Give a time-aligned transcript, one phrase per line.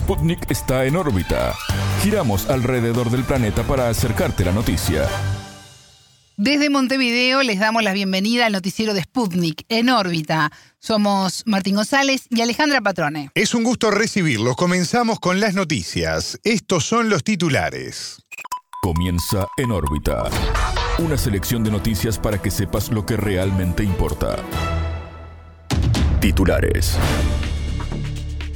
[0.00, 1.54] Sputnik está en órbita.
[2.02, 5.06] Giramos alrededor del planeta para acercarte la noticia.
[6.38, 10.50] Desde Montevideo les damos la bienvenida al noticiero de Sputnik en órbita.
[10.78, 13.30] Somos Martín González y Alejandra Patrone.
[13.34, 14.56] Es un gusto recibirlos.
[14.56, 16.40] Comenzamos con las noticias.
[16.44, 18.22] Estos son los titulares.
[18.82, 20.24] Comienza en órbita.
[20.98, 24.36] Una selección de noticias para que sepas lo que realmente importa.
[26.22, 26.96] Titulares.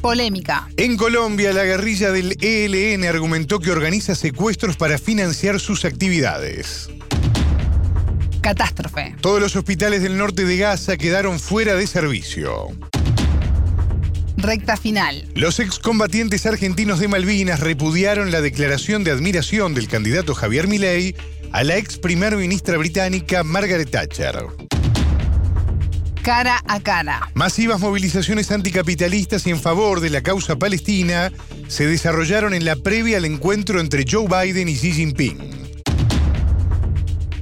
[0.04, 0.68] Polémica.
[0.76, 6.90] En Colombia, la guerrilla del ELN argumentó que organiza secuestros para financiar sus actividades.
[8.42, 9.16] Catástrofe.
[9.22, 12.68] Todos los hospitales del norte de Gaza quedaron fuera de servicio.
[14.36, 15.26] Recta final.
[15.34, 21.16] Los excombatientes argentinos de Malvinas repudiaron la declaración de admiración del candidato Javier Milei
[21.50, 24.63] a la ex primer ministra británica Margaret Thatcher.
[26.24, 27.28] Cara a cara.
[27.34, 31.30] Masivas movilizaciones anticapitalistas y en favor de la causa palestina
[31.68, 35.38] se desarrollaron en la previa al encuentro entre Joe Biden y Xi Jinping.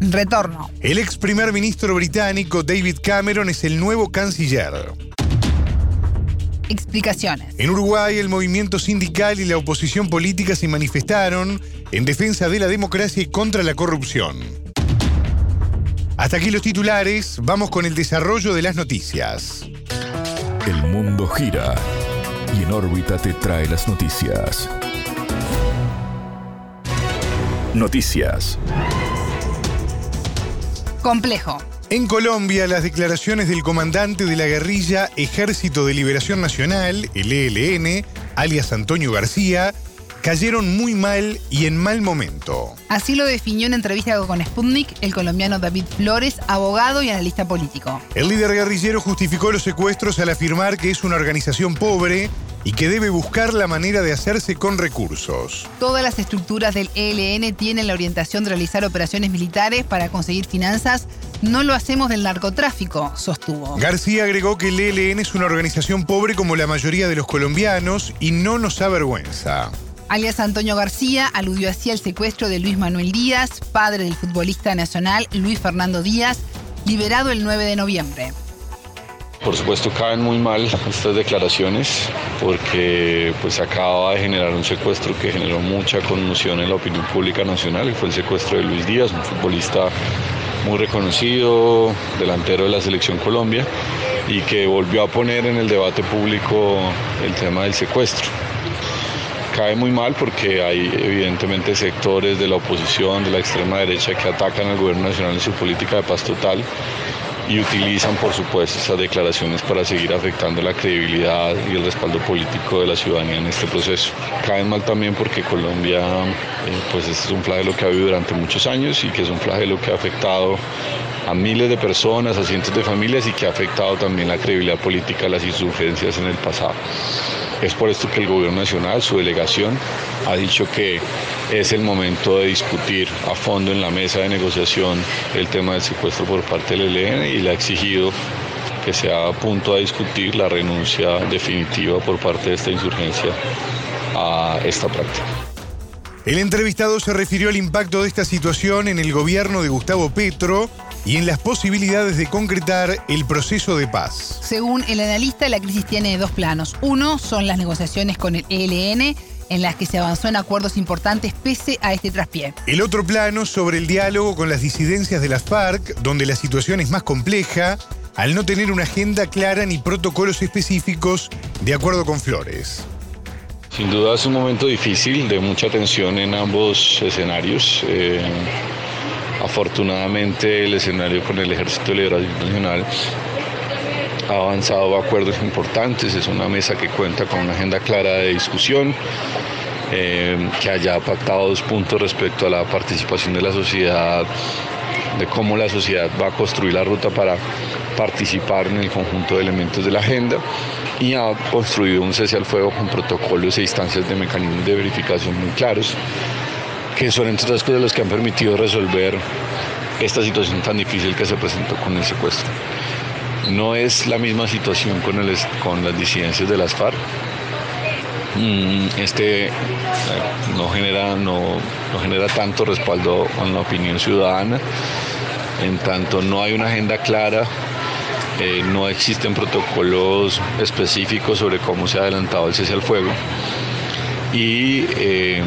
[0.00, 0.68] Retorno.
[0.80, 4.74] El ex primer ministro británico David Cameron es el nuevo canciller.
[6.68, 7.54] Explicaciones.
[7.58, 12.66] En Uruguay, el movimiento sindical y la oposición política se manifestaron en defensa de la
[12.66, 14.61] democracia y contra la corrupción.
[16.22, 19.66] Hasta aquí los titulares, vamos con el desarrollo de las noticias.
[20.68, 21.74] El mundo gira
[22.56, 24.70] y en órbita te trae las noticias.
[27.74, 28.56] Noticias.
[31.02, 31.58] Complejo.
[31.90, 38.06] En Colombia, las declaraciones del comandante de la guerrilla Ejército de Liberación Nacional, el ELN,
[38.36, 39.74] alias Antonio García,
[40.22, 42.74] cayeron muy mal y en mal momento.
[42.88, 48.00] Así lo definió en entrevista con Sputnik el colombiano David Flores, abogado y analista político.
[48.14, 52.30] El líder guerrillero justificó los secuestros al afirmar que es una organización pobre
[52.64, 55.66] y que debe buscar la manera de hacerse con recursos.
[55.80, 61.08] Todas las estructuras del ELN tienen la orientación de realizar operaciones militares para conseguir finanzas.
[61.40, 63.76] No lo hacemos del narcotráfico, sostuvo.
[63.76, 68.14] García agregó que el ELN es una organización pobre como la mayoría de los colombianos
[68.20, 69.72] y no nos avergüenza.
[70.12, 75.26] Alias Antonio García aludió así al secuestro de Luis Manuel Díaz, padre del futbolista nacional
[75.32, 76.38] Luis Fernando Díaz,
[76.84, 78.32] liberado el 9 de noviembre.
[79.42, 82.10] Por supuesto caen muy mal estas declaraciones
[82.42, 87.42] porque pues acaba de generar un secuestro que generó mucha conmoción en la opinión pública
[87.42, 89.88] nacional y fue el secuestro de Luis Díaz, un futbolista
[90.66, 93.66] muy reconocido, delantero de la selección Colombia
[94.28, 96.80] y que volvió a poner en el debate público
[97.24, 98.51] el tema del secuestro.
[99.56, 104.28] Cae muy mal porque hay evidentemente sectores de la oposición, de la extrema derecha que
[104.28, 106.64] atacan al gobierno nacional en su política de paz total
[107.48, 112.80] y utilizan por supuesto estas declaraciones para seguir afectando la credibilidad y el respaldo político
[112.80, 114.10] de la ciudadanía en este proceso.
[114.46, 118.32] Caen mal también porque Colombia eh, pues este es un flagelo que ha vivido durante
[118.34, 120.56] muchos años y que es un flagelo que ha afectado
[121.26, 124.78] a miles de personas, a cientos de familias y que ha afectado también la credibilidad
[124.78, 126.74] política de las insurgencias en el pasado.
[127.62, 129.78] Es por esto que el gobierno nacional, su delegación,
[130.26, 131.00] ha dicho que
[131.52, 134.98] es el momento de discutir a fondo en la mesa de negociación
[135.36, 138.10] el tema del secuestro por parte del ELN y le ha exigido
[138.84, 143.30] que sea a punto a discutir la renuncia definitiva por parte de esta insurgencia
[144.16, 145.24] a esta práctica.
[146.24, 150.70] El entrevistado se refirió al impacto de esta situación en el gobierno de Gustavo Petro
[151.04, 154.38] y en las posibilidades de concretar el proceso de paz.
[154.42, 156.76] Según el analista, la crisis tiene dos planos.
[156.80, 159.16] Uno son las negociaciones con el ELN,
[159.48, 162.54] en las que se avanzó en acuerdos importantes pese a este traspié.
[162.66, 166.80] El otro plano sobre el diálogo con las disidencias de las FARC, donde la situación
[166.80, 167.78] es más compleja,
[168.16, 171.30] al no tener una agenda clara ni protocolos específicos
[171.62, 172.84] de acuerdo con Flores.
[173.76, 177.82] Sin duda es un momento difícil, de mucha tensión en ambos escenarios.
[177.86, 178.20] Eh,
[179.42, 182.86] afortunadamente el escenario con el Ejército de Liberación Nacional
[184.28, 188.28] ha avanzado a acuerdos importantes, es una mesa que cuenta con una agenda clara de
[188.28, 188.94] discusión,
[189.90, 194.24] eh, que haya pactado dos puntos respecto a la participación de la sociedad,
[195.18, 197.36] de cómo la sociedad va a construir la ruta para
[197.96, 200.38] participar en el conjunto de elementos de la agenda
[200.98, 205.38] y ha construido un cese al fuego con protocolos e instancias de mecanismos de verificación
[205.38, 205.94] muy claros,
[206.96, 209.18] que son entre otras cosas los que han permitido resolver
[210.00, 212.48] esta situación tan difícil que se presentó con el secuestro.
[213.50, 216.96] No es la misma situación con, el, con las disidencias de las FARC.
[218.36, 219.50] Mm, este eh,
[220.56, 221.40] no genera, no,
[221.92, 224.58] no genera tanto respaldo con la opinión ciudadana,
[225.62, 227.46] en tanto no hay una agenda clara
[228.40, 233.10] eh, no existen protocolos específicos sobre cómo se ha adelantado el cese al fuego.
[234.32, 235.42] y eh,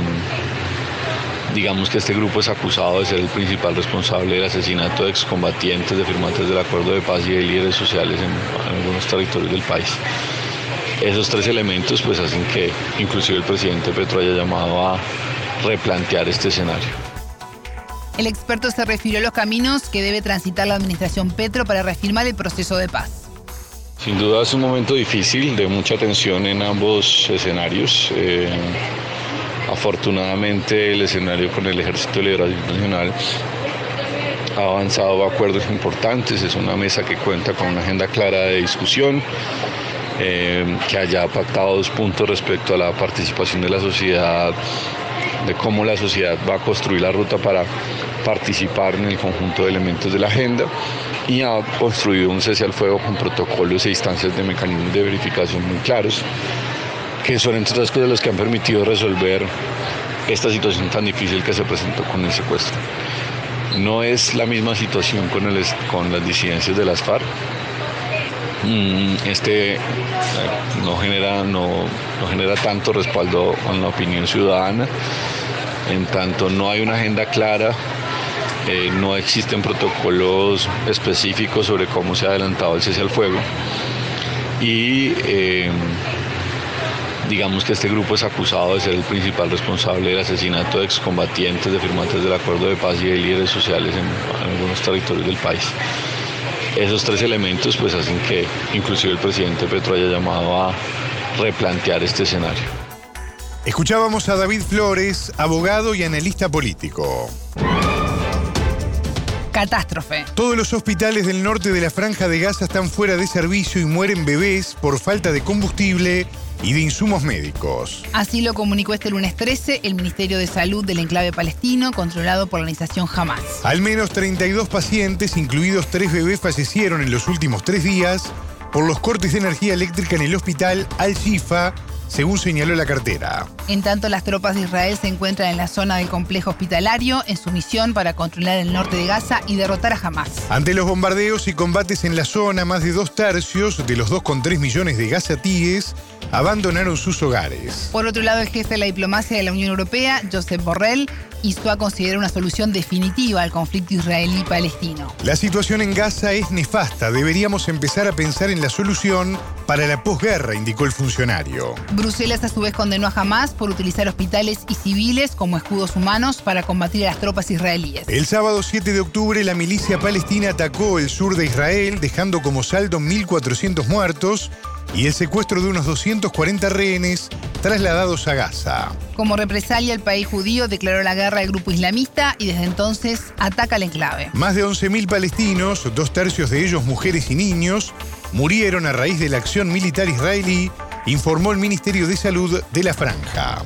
[1.55, 5.97] digamos que este grupo es acusado de ser el principal responsable del asesinato de excombatientes,
[5.97, 9.87] de firmantes del acuerdo de paz y de líderes sociales en, algunos territorios del país.
[11.01, 14.99] Esos tres elementos pues hacen que inclusive el presidente Petro haya llamado a
[15.63, 16.89] replantear este escenario.
[18.17, 22.27] El experto se refirió a los caminos que debe transitar la administración Petro para reafirmar
[22.27, 23.29] el proceso de paz.
[23.97, 28.11] Sin duda es un momento difícil, de mucha tensión en ambos escenarios.
[28.13, 28.49] Eh,
[29.75, 33.13] afortunadamente el escenario con el Ejército de Liberación Nacional
[34.57, 38.61] ha avanzado a acuerdos importantes, es una mesa que cuenta con una agenda clara de
[38.61, 39.21] discusión,
[40.17, 44.53] eh, que haya pactado dos puntos respecto a la participación de la sociedad,
[45.45, 47.65] de cómo la sociedad va a construir la ruta para
[48.23, 50.65] participar en el conjunto de elementos de la agenda
[51.27, 55.67] y ha construido un cese al fuego con protocolos e instancias de mecanismos de verificación
[55.67, 56.23] muy claros,
[57.25, 59.45] que son entre otras cosas los que han permitido resolver
[60.27, 62.77] esta situación tan difícil que se presentó con el secuestro.
[63.77, 67.25] No es la misma situación con, el, con las disidencias de las FARC.
[68.63, 69.79] Mm, este eh,
[70.83, 71.85] no genera, no,
[72.21, 74.87] no genera tanto respaldo con la opinión ciudadana,
[75.91, 77.71] en tanto no hay una agenda clara
[78.67, 83.37] eh, no existen protocolos específicos sobre cómo se ha adelantado el cese al fuego.
[84.59, 85.69] Y eh,
[87.29, 91.71] digamos que este grupo es acusado de ser el principal responsable del asesinato de excombatientes,
[91.71, 95.63] de firmantes del acuerdo de paz y de líderes sociales en, algunos territorios del país.
[96.75, 100.73] Esos tres elementos pues hacen que inclusive el presidente Petro haya llamado a
[101.39, 102.63] replantear este escenario.
[103.65, 107.29] Escuchábamos a David Flores, abogado y analista político.
[109.51, 110.25] Catástrofe.
[110.35, 113.85] Todos los hospitales del norte de la franja de Gaza están fuera de servicio y
[113.85, 116.27] mueren bebés por falta de combustible
[116.63, 118.03] y de insumos médicos.
[118.13, 122.59] Así lo comunicó este lunes 13 el Ministerio de Salud del enclave palestino, controlado por
[122.59, 123.41] la organización Hamas.
[123.63, 128.23] Al menos 32 pacientes, incluidos tres bebés, fallecieron en los últimos tres días
[128.71, 131.73] por los cortes de energía eléctrica en el hospital Al-Shifa
[132.15, 133.45] según señaló la cartera.
[133.67, 137.35] En tanto, las tropas de Israel se encuentran en la zona del complejo hospitalario en
[137.35, 140.29] su misión para controlar el norte de Gaza y derrotar a Hamas.
[140.49, 144.59] Ante los bombardeos y combates en la zona, más de dos tercios de los 2,3
[144.59, 145.93] millones de gazatíes
[146.31, 147.89] abandonaron sus hogares.
[147.91, 151.09] Por otro lado, el jefe de la diplomacia de la Unión Europea, Josep Borrell,
[151.45, 155.13] hizo a considerar una solución definitiva al conflicto israelí-palestino.
[155.23, 157.11] La situación en Gaza es nefasta.
[157.11, 159.37] Deberíamos empezar a pensar en la solución
[159.67, 161.75] para la posguerra, indicó el funcionario.
[161.91, 166.41] Bruselas a su vez condenó a Hamas por utilizar hospitales y civiles como escudos humanos
[166.41, 168.07] para combatir a las tropas israelíes.
[168.07, 172.63] El sábado 7 de octubre la milicia palestina atacó el sur de Israel, dejando como
[172.63, 174.51] saldo 1.400 muertos
[174.95, 177.29] y el secuestro de unos 240 rehenes
[177.61, 178.91] trasladados a Gaza.
[179.15, 183.75] Como represalia, el país judío declaró la guerra al grupo islamista y desde entonces ataca
[183.75, 184.29] al enclave.
[184.33, 187.93] Más de 11.000 palestinos, dos tercios de ellos mujeres y niños,
[188.31, 190.71] murieron a raíz de la acción militar israelí,
[191.05, 193.63] informó el Ministerio de Salud de la Franja.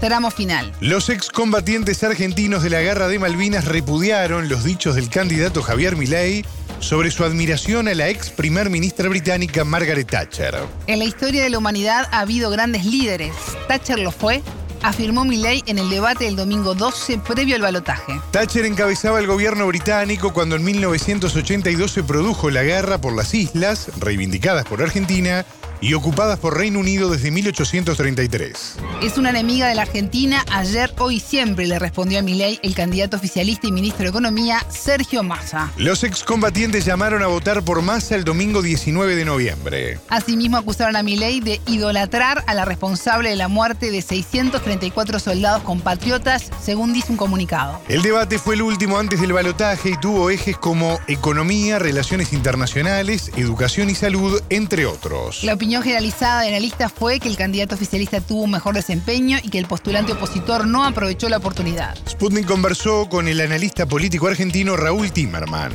[0.00, 0.72] Tramo final.
[0.80, 6.44] Los excombatientes argentinos de la Guerra de Malvinas repudiaron los dichos del candidato Javier Milei
[6.80, 10.54] sobre su admiración a la ex primer ministra británica Margaret Thatcher.
[10.86, 13.32] En la historia de la humanidad ha habido grandes líderes.
[13.66, 14.42] Thatcher lo fue,
[14.82, 18.20] afirmó Milley en el debate del domingo 12 previo al balotaje.
[18.30, 23.90] Thatcher encabezaba el gobierno británico cuando en 1982 se produjo la guerra por las islas,
[23.98, 25.44] reivindicadas por Argentina,
[25.80, 28.76] y ocupadas por Reino Unido desde 1833.
[29.02, 32.74] Es una enemiga de la Argentina, ayer, hoy y siempre, le respondió a Milei el
[32.74, 35.72] candidato oficialista y ministro de Economía, Sergio Massa.
[35.76, 39.98] Los excombatientes llamaron a votar por Massa el domingo 19 de noviembre.
[40.08, 45.62] Asimismo acusaron a Milei de idolatrar a la responsable de la muerte de 634 soldados
[45.62, 47.80] compatriotas, según dice un comunicado.
[47.88, 53.30] El debate fue el último antes del balotaje y tuvo ejes como economía, relaciones internacionales,
[53.36, 55.44] educación y salud, entre otros.
[55.44, 59.50] La opinión generalizada de analistas fue que el candidato oficialista tuvo un mejor desempeño y
[59.50, 61.94] que el postulante opositor no aprovechó la oportunidad.
[62.08, 65.72] Sputnik conversó con el analista político argentino Raúl Timerman.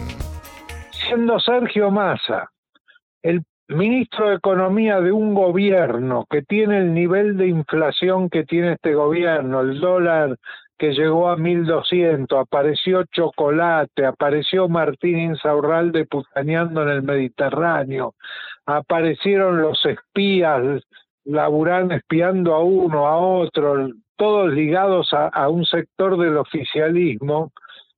[1.08, 2.50] Siendo Sergio Massa
[3.24, 8.74] el ministro de Economía de un gobierno que tiene el nivel de inflación que tiene
[8.74, 10.38] este gobierno, el dólar
[10.78, 18.16] que llegó a 1200, apareció Chocolate, apareció Martín Insaurralde putaneando en el Mediterráneo,
[18.66, 20.84] aparecieron los espías,
[21.26, 27.52] laburando, espiando a uno, a otro, todos ligados a, un sector del oficialismo,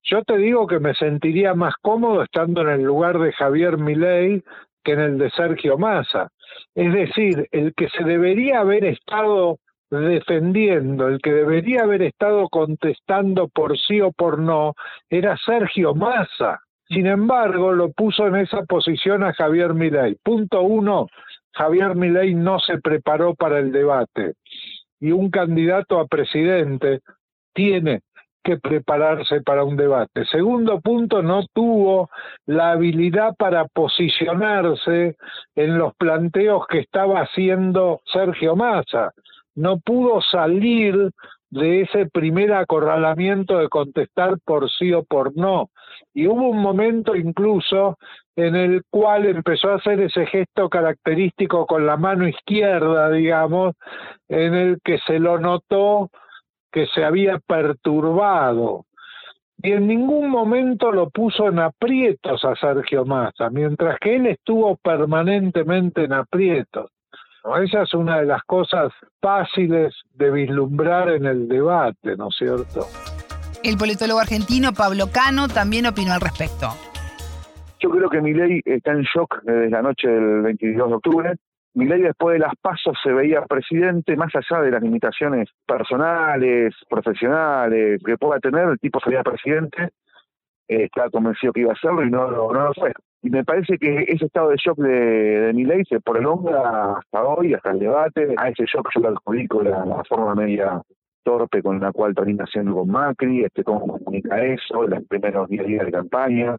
[0.03, 4.43] yo te digo que me sentiría más cómodo estando en el lugar de Javier Milei
[4.83, 6.29] que en el de Sergio Massa.
[6.75, 9.57] Es decir, el que se debería haber estado
[9.89, 14.73] defendiendo, el que debería haber estado contestando por sí o por no,
[15.09, 16.59] era Sergio Massa.
[16.87, 20.15] Sin embargo, lo puso en esa posición a Javier Milei.
[20.23, 21.07] Punto uno,
[21.53, 24.33] Javier Milei no se preparó para el debate.
[24.99, 27.01] Y un candidato a presidente
[27.53, 28.01] tiene
[28.43, 30.23] que prepararse para un debate.
[30.25, 32.11] Segundo punto, no tuvo
[32.45, 35.17] la habilidad para posicionarse
[35.55, 39.11] en los planteos que estaba haciendo Sergio Massa.
[39.55, 41.09] No pudo salir
[41.49, 45.69] de ese primer acorralamiento de contestar por sí o por no.
[46.13, 47.97] Y hubo un momento incluso
[48.35, 53.75] en el cual empezó a hacer ese gesto característico con la mano izquierda, digamos,
[54.27, 56.09] en el que se lo notó
[56.71, 58.85] que se había perturbado
[59.61, 64.75] y en ningún momento lo puso en aprietos a Sergio Massa, mientras que él estuvo
[64.77, 66.91] permanentemente en aprietos.
[67.63, 72.87] Esa es una de las cosas fáciles de vislumbrar en el debate, ¿no es cierto?
[73.63, 76.69] El politólogo argentino Pablo Cano también opinó al respecto.
[77.79, 81.33] Yo creo que Milei está en shock desde la noche del 22 de octubre.
[81.75, 88.01] Milei después de las pasos se veía presidente, más allá de las limitaciones personales, profesionales
[88.03, 89.89] que pueda tener, el tipo sería presidente,
[90.67, 92.91] eh, estaba convencido que iba a serlo y no, no, lo fue.
[93.25, 97.55] Y me parece que ese estado de shock de, de Milei se prolonga hasta hoy,
[97.55, 98.35] hasta el debate.
[98.37, 100.79] A ese shock yo lo adjudico la, forma media
[101.23, 105.65] torpe con la cual termina siendo con Macri, este, cómo comunica eso, los primeros días
[105.67, 106.55] de campaña,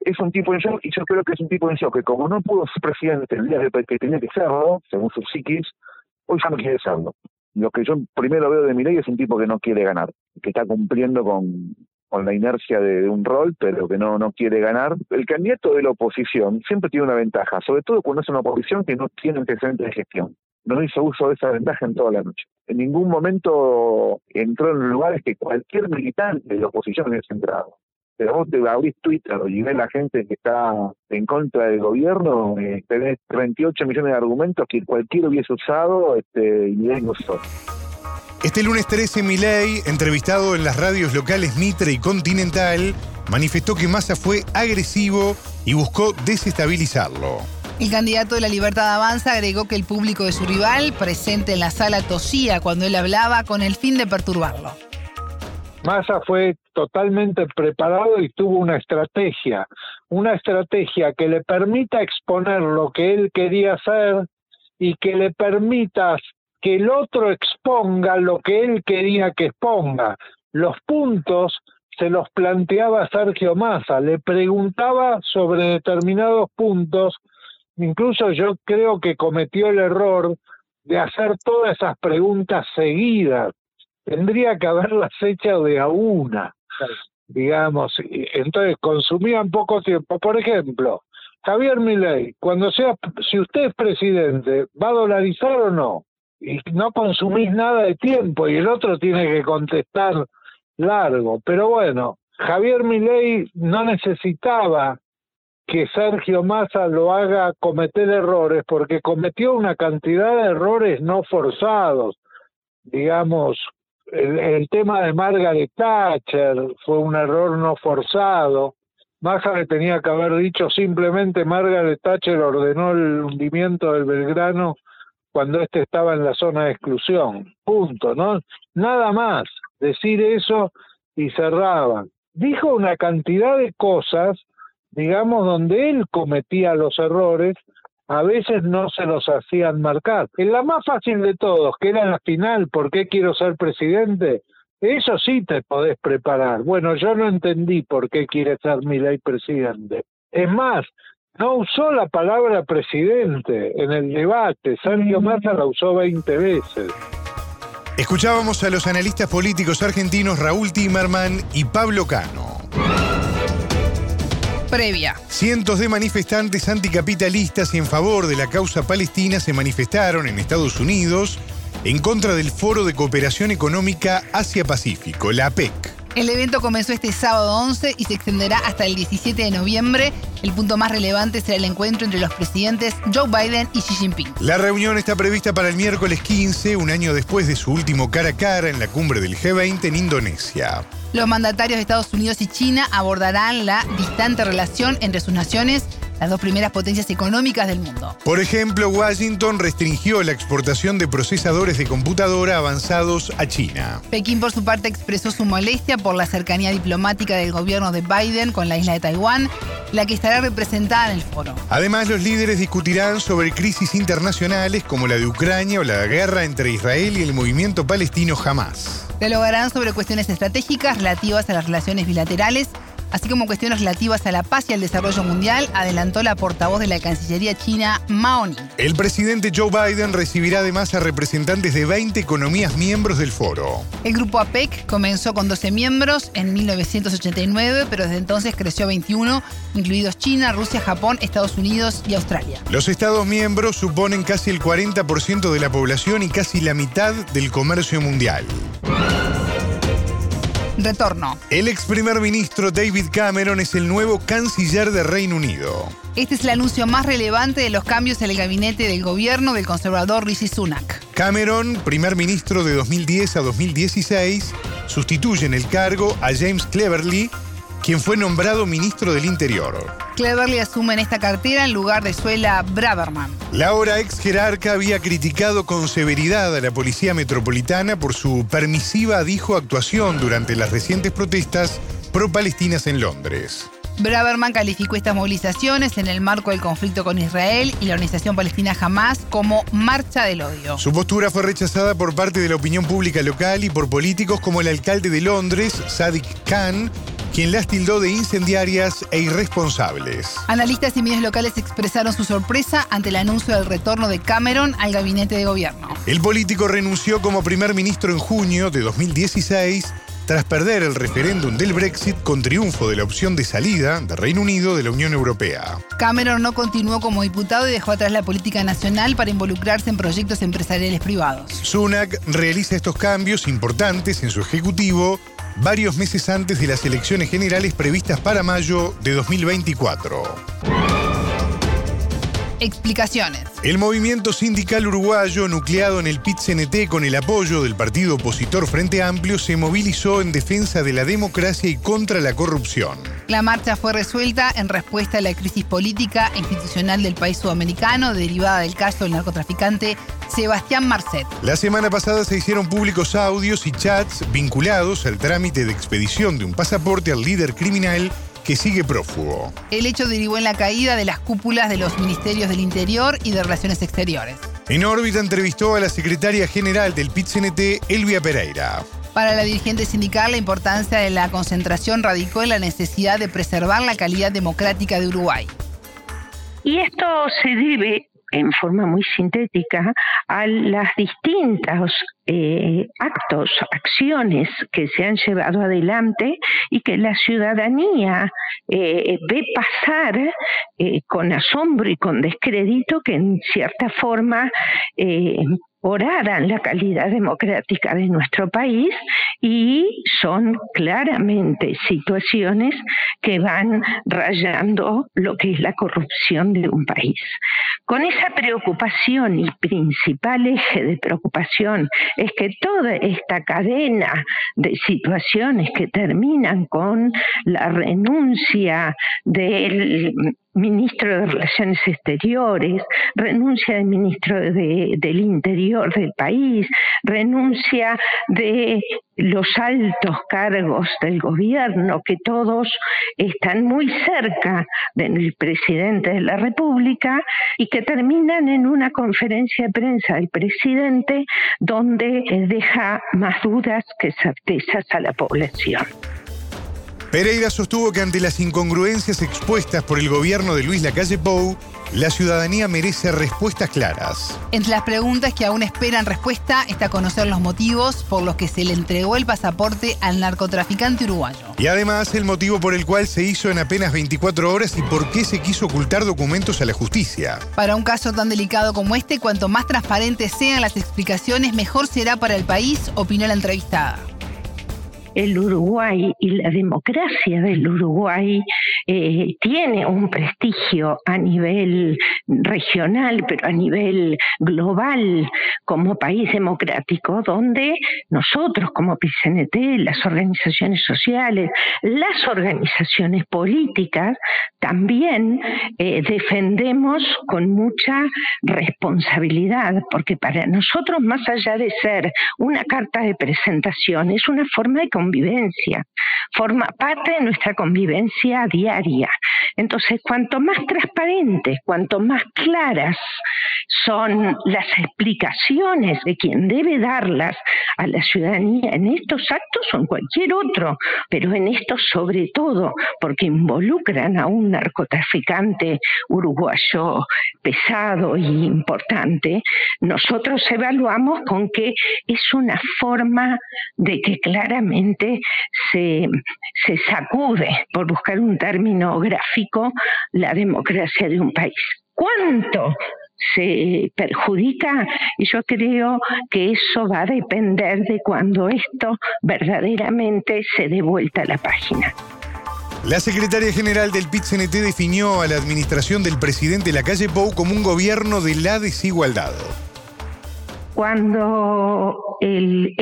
[0.00, 2.02] es un tipo de shock y yo creo que es un tipo de shock que
[2.02, 3.58] como no pudo ser presidente el día
[3.88, 5.66] que tenía que serlo, según sus psiquis,
[6.26, 7.14] hoy ya no quiere serlo.
[7.54, 10.10] Lo que yo primero veo de Milei es un tipo que no quiere ganar,
[10.42, 11.74] que está cumpliendo con,
[12.10, 14.96] con la inercia de, un rol, pero que no, no quiere ganar.
[15.08, 18.84] El candidato de la oposición siempre tiene una ventaja, sobre todo cuando es una oposición
[18.84, 20.36] que no tiene antecedentes de gestión.
[20.64, 22.44] No hizo uso de esa ventaja en toda la noche.
[22.66, 27.78] En ningún momento entró en lugares que cualquier militante de la oposición hubiese entrado
[28.20, 32.54] pero vos te abrís Twitter y ves la gente que está en contra del gobierno,
[32.58, 37.40] eh, tenés 38 millones de argumentos que cualquiera hubiese usado este, y no usó.
[38.42, 42.94] Este lunes 13, Milei, entrevistado en las radios locales Mitre y Continental,
[43.30, 47.40] manifestó que Massa fue agresivo y buscó desestabilizarlo.
[47.78, 51.60] El candidato de la Libertad Avanza agregó que el público de su rival, presente en
[51.60, 54.70] la sala, tosía cuando él hablaba con el fin de perturbarlo.
[55.84, 59.66] Massa fue totalmente preparado y tuvo una estrategia,
[60.08, 64.24] una estrategia que le permita exponer lo que él quería hacer
[64.78, 66.16] y que le permita
[66.60, 70.16] que el otro exponga lo que él quería que exponga.
[70.52, 71.58] Los puntos
[71.98, 77.16] se los planteaba Sergio Massa, le preguntaba sobre determinados puntos,
[77.76, 80.36] incluso yo creo que cometió el error
[80.84, 83.52] de hacer todas esas preguntas seguidas
[84.04, 86.54] tendría que haberlas hecho de a una,
[87.28, 87.94] digamos.
[88.34, 90.18] Entonces consumían poco tiempo.
[90.18, 91.02] Por ejemplo,
[91.44, 92.96] Javier Milei, cuando sea,
[93.30, 96.04] si usted es presidente, ¿va a dolarizar o no?
[96.40, 100.26] Y no consumís nada de tiempo y el otro tiene que contestar
[100.78, 101.40] largo.
[101.44, 104.98] Pero bueno, Javier Milei no necesitaba
[105.66, 112.16] que Sergio Massa lo haga cometer errores porque cometió una cantidad de errores no forzados,
[112.82, 113.58] digamos,
[114.12, 118.74] el, tema de Margaret Thatcher fue un error no forzado.
[119.20, 124.74] Massa le tenía que haber dicho simplemente Margaret Thatcher ordenó el hundimiento del Belgrano
[125.32, 127.54] cuando éste estaba en la zona de exclusión.
[127.64, 128.40] Punto, ¿no?
[128.74, 129.44] Nada más.
[129.78, 130.72] Decir eso
[131.16, 132.10] y cerraban.
[132.34, 134.38] Dijo una cantidad de cosas,
[134.90, 137.56] digamos, donde él cometía los errores
[138.10, 140.28] a veces no se los hacían marcar.
[140.36, 144.42] En la más fácil de todos, que era la final, ¿por qué quiero ser presidente?
[144.80, 146.64] Eso sí te podés preparar.
[146.64, 150.02] Bueno, yo no entendí por qué quiere ser mi ley presidente.
[150.32, 150.84] Es más,
[151.38, 154.76] no usó la palabra presidente en el debate.
[154.82, 156.92] Sergio Massa la usó 20 veces.
[157.96, 162.60] Escuchábamos a los analistas políticos argentinos Raúl Timerman y Pablo Cano
[164.70, 165.16] previa.
[165.28, 170.78] Cientos de manifestantes anticapitalistas y en favor de la causa palestina se manifestaron en Estados
[170.78, 171.38] Unidos
[171.84, 175.99] en contra del Foro de Cooperación Económica Asia-Pacífico, la APEC.
[176.16, 180.12] El evento comenzó este sábado 11 y se extenderá hasta el 17 de noviembre.
[180.42, 184.34] El punto más relevante será el encuentro entre los presidentes Joe Biden y Xi Jinping.
[184.40, 188.30] La reunión está prevista para el miércoles 15, un año después de su último cara
[188.30, 190.84] a cara en la cumbre del G20 en Indonesia.
[191.12, 195.84] Los mandatarios de Estados Unidos y China abordarán la distante relación entre sus naciones
[196.20, 198.16] las dos primeras potencias económicas del mundo.
[198.24, 204.02] Por ejemplo, Washington restringió la exportación de procesadores de computadora avanzados a China.
[204.10, 208.52] Pekín, por su parte, expresó su molestia por la cercanía diplomática del gobierno de Biden
[208.52, 209.48] con la isla de Taiwán,
[209.92, 211.54] la que estará representada en el foro.
[211.70, 216.70] Además, los líderes discutirán sobre crisis internacionales como la de Ucrania o la guerra entre
[216.70, 219.06] Israel y el movimiento palestino Hamas.
[219.18, 222.68] Dialogarán sobre cuestiones estratégicas relativas a las relaciones bilaterales
[223.10, 226.86] así como cuestiones relativas a la paz y al desarrollo mundial, adelantó la portavoz de
[226.86, 228.56] la Cancillería china, Mao Ning.
[228.78, 233.82] El presidente Joe Biden recibirá además a representantes de 20 economías miembros del foro.
[234.04, 239.42] El grupo APEC comenzó con 12 miembros en 1989, pero desde entonces creció a 21,
[239.74, 242.60] incluidos China, Rusia, Japón, Estados Unidos y Australia.
[242.70, 247.50] Los Estados miembros suponen casi el 40% de la población y casi la mitad del
[247.50, 248.44] comercio mundial.
[250.84, 251.38] Retorno.
[251.50, 255.88] El ex primer ministro David Cameron es el nuevo canciller de Reino Unido.
[256.16, 259.66] Este es el anuncio más relevante de los cambios en el gabinete del gobierno del
[259.66, 261.00] conservador Rishi Sunak.
[261.14, 264.52] Cameron, primer ministro de 2010 a 2016,
[264.86, 267.30] sustituye en el cargo a James Cleverly,
[267.90, 269.84] quien fue nombrado ministro del Interior.
[270.14, 273.34] Cleverly asume en esta cartera en lugar de Suela Braverman.
[273.50, 279.24] La ahora ex jerarca había criticado con severidad a la Policía Metropolitana por su permisiva,
[279.24, 281.80] dijo, actuación durante las recientes protestas
[282.12, 283.68] pro-palestinas en Londres.
[283.98, 288.74] Braverman calificó estas movilizaciones en el marco del conflicto con Israel y la organización palestina
[288.80, 290.78] Hamas como marcha del odio.
[290.78, 294.60] Su postura fue rechazada por parte de la opinión pública local y por políticos como
[294.60, 296.90] el alcalde de Londres, Sadiq Khan,
[297.32, 300.34] quien las tildó de incendiarias e irresponsables.
[300.48, 304.92] Analistas y medios locales expresaron su sorpresa ante el anuncio del retorno de Cameron al
[304.92, 305.88] gabinete de gobierno.
[306.06, 309.86] El político renunció como primer ministro en junio de 2016
[310.30, 314.42] tras perder el referéndum del Brexit con triunfo de la opción de salida de Reino
[314.42, 315.78] Unido de la Unión Europea.
[315.98, 320.42] Cameron no continuó como diputado y dejó atrás la política nacional para involucrarse en proyectos
[320.42, 321.50] empresariales privados.
[321.50, 325.18] Sunak realiza estos cambios importantes en su ejecutivo
[325.62, 330.79] varios meses antes de las elecciones generales previstas para mayo de 2024.
[332.60, 333.44] Explicaciones.
[333.62, 339.02] El movimiento sindical uruguayo, nucleado en el PIT-CNT con el apoyo del partido opositor Frente
[339.02, 342.98] Amplio, se movilizó en defensa de la democracia y contra la corrupción.
[343.28, 348.14] La marcha fue resuelta en respuesta a la crisis política e institucional del país sudamericano
[348.14, 349.96] derivada del caso del narcotraficante
[350.28, 351.26] Sebastián Marcet.
[351.42, 356.44] La semana pasada se hicieron públicos audios y chats vinculados al trámite de expedición de
[356.44, 358.10] un pasaporte al líder criminal
[358.44, 359.52] que sigue prófugo.
[359.70, 363.30] El hecho derivó en la caída de las cúpulas de los ministerios del Interior y
[363.30, 364.36] de Relaciones Exteriores.
[364.68, 368.84] En órbita entrevistó a la secretaria general del PIT-CNT, Elvia Pereira.
[369.14, 373.82] Para la dirigente sindical, la importancia de la concentración radicó en la necesidad de preservar
[373.82, 375.46] la calidad democrática de Uruguay.
[376.62, 377.06] Y esto
[377.42, 379.92] se debe en forma muy sintética
[380.28, 381.92] a las distintos
[382.26, 386.38] eh, actos, acciones que se han llevado adelante
[386.70, 388.30] y que la ciudadanía
[388.68, 390.32] eh, ve pasar
[390.78, 394.50] eh, con asombro y con descrédito que en cierta forma
[395.82, 398.94] oraran la calidad democrática de nuestro país
[399.40, 402.74] y son claramente situaciones
[403.22, 407.18] que van rayando lo que es la corrupción de un país.
[407.90, 414.24] Con esa preocupación y principal eje de preocupación es que toda esta cadena
[414.54, 417.10] de situaciones que terminan con
[417.46, 420.14] la renuncia del
[420.54, 422.82] ministro de Relaciones Exteriores,
[423.14, 426.66] renuncia del ministro del Interior del país,
[427.02, 428.80] renuncia de
[429.16, 432.68] los altos cargos del gobierno, que todos
[433.16, 437.20] están muy cerca del presidente de la República
[437.58, 441.24] y que terminan en una conferencia de prensa del presidente
[441.58, 445.82] donde deja más dudas que certezas a la población.
[447.10, 451.56] Pereira sostuvo que ante las incongruencias expuestas por el gobierno de Luis Lacalle Pou,
[451.92, 454.38] la ciudadanía merece respuestas claras.
[454.52, 458.62] Entre las preguntas que aún esperan respuesta está conocer los motivos por los que se
[458.62, 461.40] le entregó el pasaporte al narcotraficante uruguayo.
[461.58, 465.10] Y además el motivo por el cual se hizo en apenas 24 horas y por
[465.10, 467.40] qué se quiso ocultar documentos a la justicia.
[467.56, 472.18] Para un caso tan delicado como este, cuanto más transparentes sean las explicaciones, mejor será
[472.18, 473.98] para el país, opinó la entrevistada
[475.14, 478.42] el Uruguay y la democracia del Uruguay
[478.86, 485.28] eh, tiene un prestigio a nivel regional, pero a nivel global
[485.64, 487.74] como país democrático, donde
[488.08, 491.50] nosotros como PCNT, las organizaciones sociales,
[491.82, 494.16] las organizaciones políticas,
[494.58, 495.40] también
[495.78, 498.04] eh, defendemos con mucha
[498.42, 504.80] responsabilidad, porque para nosotros, más allá de ser una carta de presentación, es una forma
[504.80, 505.84] de convivencia,
[506.34, 508.69] forma parte de nuestra convivencia diaria.
[509.56, 512.96] Entonces, cuanto más transparentes, cuanto más claras
[513.84, 517.36] son las explicaciones de quien debe darlas
[517.76, 520.76] a la ciudadanía en estos actos o en cualquier otro,
[521.08, 525.78] pero en estos sobre todo porque involucran a un narcotraficante
[526.08, 527.06] uruguayo
[527.42, 529.42] pesado y importante,
[529.80, 531.74] nosotros evaluamos con que
[532.06, 533.38] es una forma
[533.76, 535.20] de que claramente
[535.72, 536.06] se,
[536.66, 538.59] se sacude, por buscar un término
[539.00, 539.72] gráfico,
[540.12, 541.54] la democracia de un país.
[541.94, 542.74] ¿Cuánto
[543.34, 544.86] se perjudica
[545.18, 545.98] y yo creo
[546.30, 551.94] que eso va a depender de cuando esto verdaderamente se dé vuelta a la página.
[552.84, 557.62] La secretaria general del PIT-CNT definió a la administración del presidente Lacalle Pou como un
[557.62, 559.32] gobierno de la desigualdad.
[560.80, 562.74] Cuando el,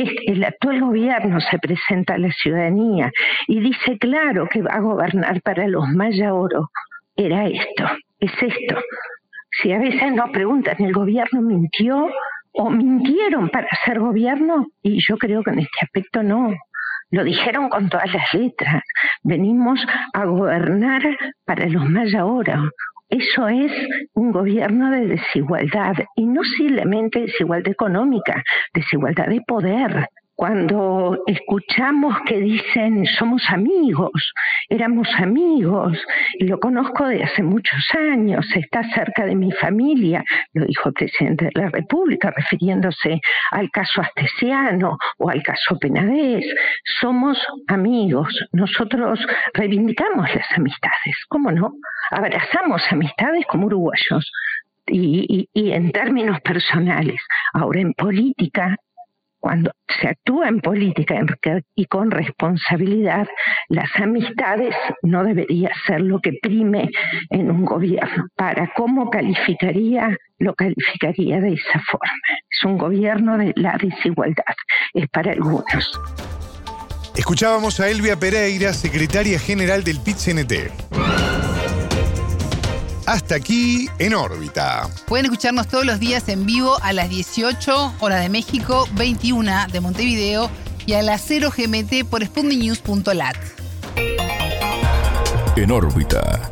[0.47, 3.11] actual gobierno se presenta a la ciudadanía
[3.49, 6.71] y dice claro que va a gobernar para los Maya Oro,
[7.17, 7.89] era esto,
[8.21, 8.77] es esto.
[9.51, 12.09] Si a veces nos preguntan, ¿el gobierno mintió
[12.53, 14.69] o mintieron para hacer gobierno?
[14.81, 16.55] Y yo creo que en este aspecto no.
[17.11, 18.81] Lo dijeron con todas las letras.
[19.25, 19.85] Venimos
[20.15, 21.03] a gobernar
[21.45, 22.63] para los más ahora.
[23.09, 23.73] Eso es
[24.15, 28.43] un gobierno de desigualdad y no simplemente desigualdad económica,
[28.75, 34.33] desigualdad de poder cuando escuchamos que dicen somos amigos,
[34.69, 35.99] éramos amigos,
[36.35, 40.23] y lo conozco de hace muchos años, está cerca de mi familia,
[40.53, 43.21] lo dijo el presidente de la República refiriéndose
[43.51, 46.45] al caso Astesiano o al caso Penadez,
[47.01, 49.19] somos amigos, nosotros
[49.55, 51.73] reivindicamos las amistades, ¿cómo no?
[52.13, 54.31] Abrazamos amistades como uruguayos.
[54.91, 57.21] Y en términos personales,
[57.53, 58.77] ahora en política
[59.49, 61.15] cuando se actúa en política
[61.75, 63.27] y con responsabilidad,
[63.71, 66.91] las amistades no debería ser lo que prime
[67.31, 68.27] en un gobierno.
[68.37, 72.13] Para cómo calificaría, lo calificaría de esa forma.
[72.51, 74.55] Es un gobierno de la desigualdad,
[74.93, 75.99] es para algunos.
[77.17, 81.48] Escuchábamos a Elvia Pereira, secretaria general del PIT-CNT.
[83.09, 84.87] Hasta aquí en órbita.
[85.07, 89.81] Pueden escucharnos todos los días en vivo a las 18 horas de México, 21 de
[89.81, 90.51] Montevideo
[90.85, 93.37] y a las 0 GMT por spundinews.lat.
[95.57, 96.51] En órbita.